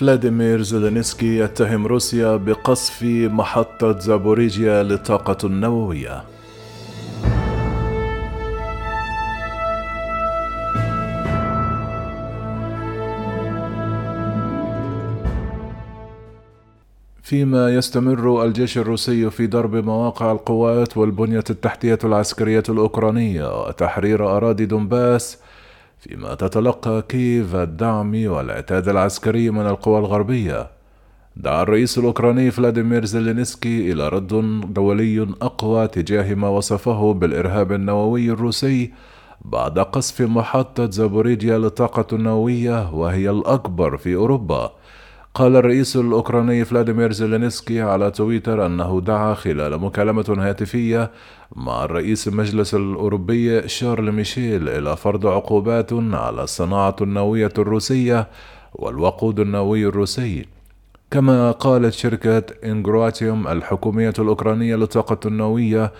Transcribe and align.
فلاديمير 0.00 0.62
زيلينسكي 0.62 1.38
يتهم 1.38 1.86
روسيا 1.86 2.36
بقصف 2.36 3.02
محطة 3.02 3.98
زابوريجيا 3.98 4.82
للطاقة 4.82 5.46
النووية. 5.46 6.22
فيما 17.22 17.74
يستمر 17.74 18.44
الجيش 18.44 18.78
الروسي 18.78 19.30
في 19.30 19.46
ضرب 19.46 19.74
مواقع 19.76 20.32
القوات 20.32 20.96
والبنية 20.96 21.44
التحتية 21.50 21.98
العسكرية 22.04 22.62
الأوكرانية 22.68 23.66
وتحرير 23.66 24.36
أراضي 24.36 24.66
دونباس 24.66 25.38
فيما 26.00 26.34
تتلقى 26.34 27.02
كييف 27.08 27.54
الدعم 27.54 28.26
والعتاد 28.26 28.88
العسكري 28.88 29.50
من 29.50 29.66
القوى 29.66 29.98
الغربية. 29.98 30.70
دعا 31.36 31.62
الرئيس 31.62 31.98
الأوكراني 31.98 32.50
فلاديمير 32.50 33.04
زيلينسكي 33.04 33.92
إلى 33.92 34.08
رد 34.08 34.60
دولي 34.74 35.22
أقوى 35.42 35.88
تجاه 35.88 36.34
ما 36.34 36.48
وصفه 36.48 37.12
بالإرهاب 37.12 37.72
النووي 37.72 38.30
الروسي 38.30 38.92
بعد 39.44 39.78
قصف 39.78 40.20
محطة 40.20 40.90
زابوريجيا 40.90 41.58
للطاقة 41.58 42.16
النووية 42.16 42.94
وهي 42.94 43.30
الأكبر 43.30 43.96
في 43.96 44.14
أوروبا. 44.14 44.72
قال 45.34 45.56
الرئيس 45.56 45.96
الأوكراني 45.96 46.64
فلاديمير 46.64 47.12
زيلينسكي 47.12 47.80
على 47.82 48.10
تويتر 48.10 48.66
أنه 48.66 49.00
دعا 49.00 49.34
خلال 49.34 49.80
مكالمة 49.80 50.36
هاتفية 50.38 51.10
مع 51.56 51.84
الرئيس 51.84 52.28
المجلس 52.28 52.74
الأوروبي 52.74 53.68
شارل 53.68 54.12
ميشيل 54.12 54.68
إلى 54.68 54.96
فرض 54.96 55.26
عقوبات 55.26 55.92
على 55.92 56.42
الصناعة 56.42 56.96
النووية 57.00 57.52
الروسية 57.58 58.28
والوقود 58.74 59.40
النووي 59.40 59.86
الروسي. 59.86 60.46
كما 61.10 61.50
قالت 61.50 61.92
شركة 61.92 62.42
إنجرواتيوم 62.64 63.48
الحكومية 63.48 64.14
الأوكرانية 64.18 64.76
للطاقة 64.76 65.28
النووية 65.28 65.92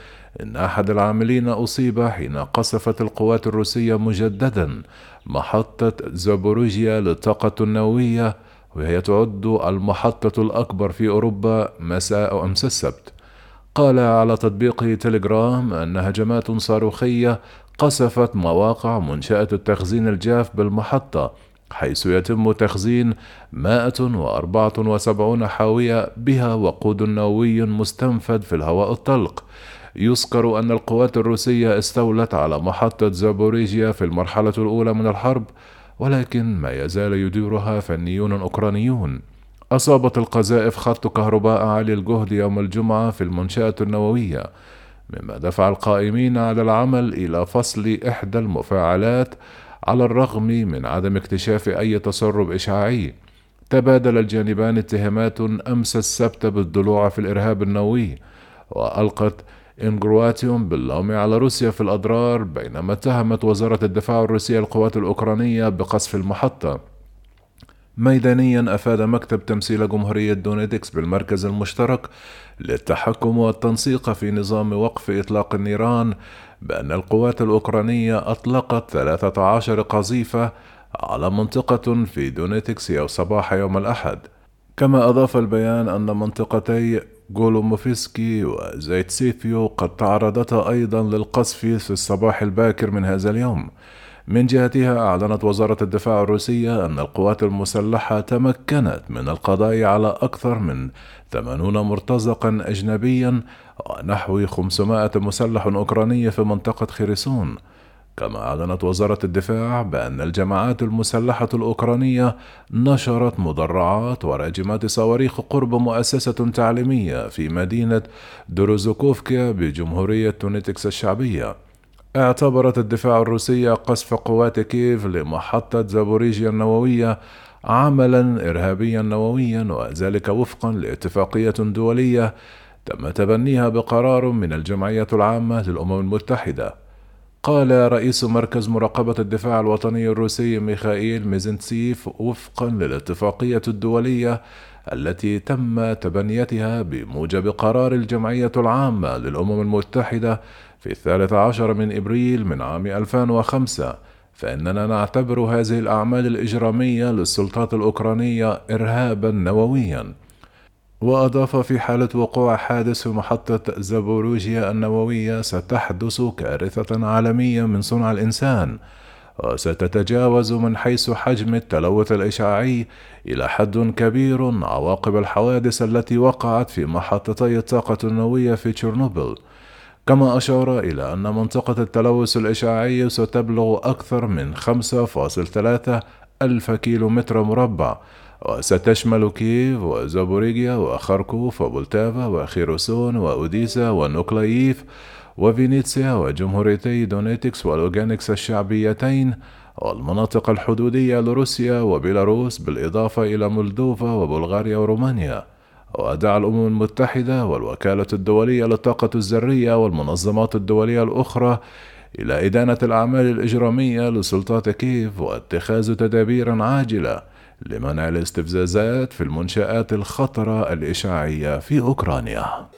إن 0.42 0.56
أحد 0.56 0.90
العاملين 0.90 1.48
أصيب 1.48 2.02
حين 2.02 2.36
قصفت 2.36 3.00
القوات 3.00 3.46
الروسية 3.46 3.98
مجددا 3.98 4.82
محطة 5.26 5.92
زابوروجيا 6.06 7.00
للطاقة 7.00 7.64
النووية 7.64 8.36
وهي 8.76 9.00
تعد 9.00 9.46
المحطة 9.46 10.42
الأكبر 10.42 10.92
في 10.92 11.08
أوروبا 11.08 11.72
مساء 11.80 12.44
أمس 12.44 12.64
السبت. 12.64 13.12
قال 13.74 13.98
على 13.98 14.36
تطبيق 14.36 14.98
تليجرام 14.98 15.74
أن 15.74 15.96
هجمات 15.96 16.50
صاروخية 16.50 17.40
قصفت 17.78 18.36
مواقع 18.36 18.98
منشأة 18.98 19.48
التخزين 19.52 20.08
الجاف 20.08 20.56
بالمحطة 20.56 21.32
حيث 21.72 22.06
يتم 22.06 22.52
تخزين 22.52 23.14
174 23.52 25.46
حاوية 25.46 26.12
بها 26.16 26.54
وقود 26.54 27.02
نووي 27.02 27.62
مستنفد 27.62 28.42
في 28.42 28.54
الهواء 28.54 28.92
الطلق. 28.92 29.44
يذكر 29.96 30.58
أن 30.58 30.70
القوات 30.70 31.16
الروسية 31.16 31.78
استولت 31.78 32.34
على 32.34 32.58
محطة 32.58 33.10
زابوريجيا 33.10 33.92
في 33.92 34.04
المرحلة 34.04 34.52
الأولى 34.58 34.92
من 34.92 35.06
الحرب 35.06 35.44
ولكن 36.00 36.56
ما 36.56 36.72
يزال 36.84 37.12
يديرها 37.12 37.80
فنيون 37.80 38.32
أوكرانيون. 38.32 39.20
أصابت 39.72 40.18
القذائف 40.18 40.76
خط 40.76 41.06
كهرباء 41.06 41.66
عالي 41.66 41.92
الجهد 41.92 42.32
يوم 42.32 42.58
الجمعة 42.58 43.10
في 43.10 43.24
المنشأة 43.24 43.74
النووية 43.80 44.42
مما 45.10 45.38
دفع 45.38 45.68
القائمين 45.68 46.38
على 46.38 46.62
العمل 46.62 47.12
إلى 47.12 47.46
فصل 47.46 47.98
إحدى 48.08 48.38
المفاعلات 48.38 49.34
على 49.86 50.04
الرغم 50.04 50.46
من 50.46 50.86
عدم 50.86 51.16
اكتشاف 51.16 51.68
أي 51.68 51.98
تسرب 51.98 52.50
إشعاعي. 52.50 53.14
تبادل 53.70 54.18
الجانبان 54.18 54.78
اتهامات 54.78 55.40
أمس 55.40 55.96
السبت 55.96 56.46
بالضلوع 56.46 57.08
في 57.08 57.18
الإرهاب 57.18 57.62
النووي 57.62 58.18
وألقت 58.70 59.44
إنجرواتيوم 59.82 60.68
باللوم 60.68 61.12
على 61.12 61.38
روسيا 61.38 61.70
في 61.70 61.80
الأضرار 61.80 62.42
بينما 62.42 62.92
اتهمت 62.92 63.44
وزارة 63.44 63.84
الدفاع 63.84 64.22
الروسية 64.22 64.58
القوات 64.58 64.96
الأوكرانية 64.96 65.68
بقصف 65.68 66.14
المحطة. 66.14 66.80
ميدانيا 67.96 68.74
أفاد 68.74 69.02
مكتب 69.02 69.46
تمثيل 69.46 69.88
جمهورية 69.88 70.32
دونيتسك 70.32 70.90
بالمركز 70.90 71.46
المشترك 71.46 72.08
للتحكم 72.60 73.38
والتنسيق 73.38 74.10
في 74.12 74.30
نظام 74.30 74.72
وقف 74.72 75.10
إطلاق 75.10 75.54
النيران 75.54 76.14
بأن 76.62 76.92
القوات 76.92 77.42
الأوكرانية 77.42 78.30
أطلقت 78.30 78.90
13 78.90 79.82
قذيفة 79.82 80.52
على 81.00 81.30
منطقة 81.30 82.04
في 82.04 82.30
دونيتسك 82.30 82.92
صباح 82.92 83.52
يوم 83.52 83.78
الأحد. 83.78 84.18
كما 84.76 85.08
أضاف 85.08 85.36
البيان 85.36 85.88
أن 85.88 86.16
منطقتي 86.16 87.00
جولوموفسكي 87.32 88.44
وزايتسيفو 88.44 89.66
قد 89.66 89.96
تعرضتا 89.96 90.70
أيضا 90.70 91.02
للقصف 91.02 91.58
في 91.58 91.90
الصباح 91.90 92.42
الباكر 92.42 92.90
من 92.90 93.04
هذا 93.04 93.30
اليوم. 93.30 93.70
من 94.28 94.46
جهتها 94.46 94.98
أعلنت 94.98 95.44
وزارة 95.44 95.76
الدفاع 95.82 96.22
الروسية 96.22 96.86
أن 96.86 96.98
القوات 96.98 97.42
المسلحة 97.42 98.20
تمكنت 98.20 99.00
من 99.08 99.28
القضاء 99.28 99.82
على 99.82 100.08
أكثر 100.20 100.58
من 100.58 100.90
80 101.30 101.78
مرتزقا 101.78 102.58
أجنبيا 102.62 103.42
ونحو 103.86 104.46
500 104.46 105.10
مسلح 105.14 105.66
أوكراني 105.66 106.30
في 106.30 106.42
منطقة 106.42 106.86
خيرسون. 106.86 107.56
كما 108.16 108.38
أعلنت 108.38 108.84
وزارة 108.84 109.18
الدفاع 109.24 109.82
بأن 109.82 110.20
الجماعات 110.20 110.82
المسلحة 110.82 111.48
الأوكرانية 111.54 112.36
نشرت 112.70 113.40
مدرعات 113.40 114.24
وراجمات 114.24 114.86
صواريخ 114.86 115.40
قرب 115.40 115.74
مؤسسة 115.74 116.50
تعليمية 116.54 117.28
في 117.28 117.48
مدينة 117.48 118.02
دروزوكوفكيا 118.48 119.50
بجمهورية 119.50 120.30
تونيتكس 120.30 120.86
الشعبية. 120.86 121.56
اعتبرت 122.16 122.78
الدفاع 122.78 123.22
الروسي 123.22 123.68
قصف 123.68 124.14
قوات 124.14 124.60
كييف 124.60 125.06
لمحطة 125.06 125.86
زابوريجيا 125.86 126.48
النووية 126.48 127.18
عملا 127.64 128.50
إرهابيا 128.50 129.02
نوويا 129.02 129.66
وذلك 129.70 130.28
وفقا 130.28 130.72
لاتفاقية 130.72 131.54
دولية 131.58 132.34
تم 132.86 133.10
تبنيها 133.10 133.68
بقرار 133.68 134.26
من 134.30 134.52
الجمعية 134.52 135.06
العامة 135.12 135.62
للأمم 135.62 136.00
المتحدة. 136.00 136.89
قال 137.42 137.92
رئيس 137.92 138.24
مركز 138.24 138.68
مراقبة 138.68 139.14
الدفاع 139.18 139.60
الوطني 139.60 140.08
الروسي 140.08 140.58
ميخائيل 140.58 141.28
ميزنتسيف 141.28 142.08
وفقا 142.18 142.66
للاتفاقية 142.66 143.62
الدولية 143.68 144.42
التي 144.92 145.38
تم 145.38 145.92
تبنيتها 145.92 146.82
بموجب 146.82 147.48
قرار 147.48 147.92
الجمعية 147.92 148.52
العامة 148.56 149.16
للأمم 149.16 149.60
المتحدة 149.60 150.40
في 150.80 150.90
الثالث 150.90 151.32
عشر 151.32 151.74
من 151.74 151.96
إبريل 151.96 152.46
من 152.46 152.62
عام 152.62 152.86
2005 152.86 153.98
فإننا 154.34 154.86
نعتبر 154.86 155.40
هذه 155.40 155.78
الأعمال 155.78 156.26
الإجرامية 156.26 157.10
للسلطات 157.10 157.74
الأوكرانية 157.74 158.60
إرهابا 158.70 159.30
نوويا. 159.30 160.14
وأضاف 161.00 161.56
في 161.56 161.80
حالة 161.80 162.08
وقوع 162.14 162.56
حادث 162.56 163.02
في 163.02 163.08
محطة 163.08 163.80
زابوروجيا 163.80 164.70
النووية 164.70 165.42
ستحدث 165.42 166.22
كارثة 166.22 167.06
عالمية 167.06 167.62
من 167.66 167.82
صنع 167.82 168.10
الإنسان 168.10 168.78
وستتجاوز 169.44 170.52
من 170.52 170.76
حيث 170.76 171.10
حجم 171.10 171.54
التلوث 171.54 172.12
الإشعاعي 172.12 172.86
إلى 173.28 173.48
حد 173.48 173.92
كبير 173.96 174.64
عواقب 174.64 175.16
الحوادث 175.16 175.82
التي 175.82 176.18
وقعت 176.18 176.70
في 176.70 176.86
محطتي 176.86 177.58
الطاقة 177.58 177.98
النووية 178.04 178.54
في 178.54 178.72
تشيرنوبل 178.72 179.34
كما 180.06 180.36
أشار 180.36 180.78
إلى 180.78 181.12
أن 181.12 181.22
منطقة 181.22 181.82
التلوث 181.82 182.36
الإشعاعي 182.36 183.08
ستبلغ 183.08 183.90
أكثر 183.90 184.26
من 184.26 184.56
5.3 184.56 186.02
ألف 186.42 186.70
كيلومتر 186.70 187.42
مربع 187.42 187.96
وستشمل 188.48 189.30
كييف 189.30 189.80
وزابوروجيا 189.82 190.74
وخاركوف 190.74 191.60
وبولتافا 191.60 192.26
وخيرسون 192.26 193.16
وأوديسا 193.16 193.90
ونيكولاييف 193.90 194.84
وفينيتسيا 195.38 196.12
وجمهوريتي 196.14 197.04
دونيتسك 197.04 197.66
ولوغانسك 197.66 198.30
الشعبيتين 198.30 199.34
والمناطق 199.78 200.50
الحدودية 200.50 201.20
لروسيا 201.20 201.80
وبيلاروس 201.80 202.58
بالإضافة 202.58 203.22
إلى 203.22 203.48
مولدوفا 203.48 204.12
وبلغاريا 204.12 204.76
ورومانيا. 204.76 205.44
ودعا 205.98 206.38
الأمم 206.38 206.66
المتحدة 206.66 207.46
والوكالة 207.46 208.06
الدولية 208.12 208.64
للطاقة 208.64 209.10
الذرية 209.14 209.84
والمنظمات 209.84 210.54
الدولية 210.54 211.02
الأخرى 211.02 211.58
إلى 212.18 212.46
إدانة 212.46 212.78
الأعمال 212.82 213.30
الإجرامية 213.30 214.08
لسلطات 214.08 214.68
كييف 214.68 215.20
واتخاذ 215.20 215.94
تدابير 215.94 216.62
عاجلة 216.62 217.22
لمنع 217.66 218.08
الاستفزازات 218.08 219.12
في 219.12 219.20
المنشآت 219.20 219.92
الخطرة 219.92 220.72
الإشعاعية 220.72 221.58
في 221.58 221.80
أوكرانيا. 221.80 222.68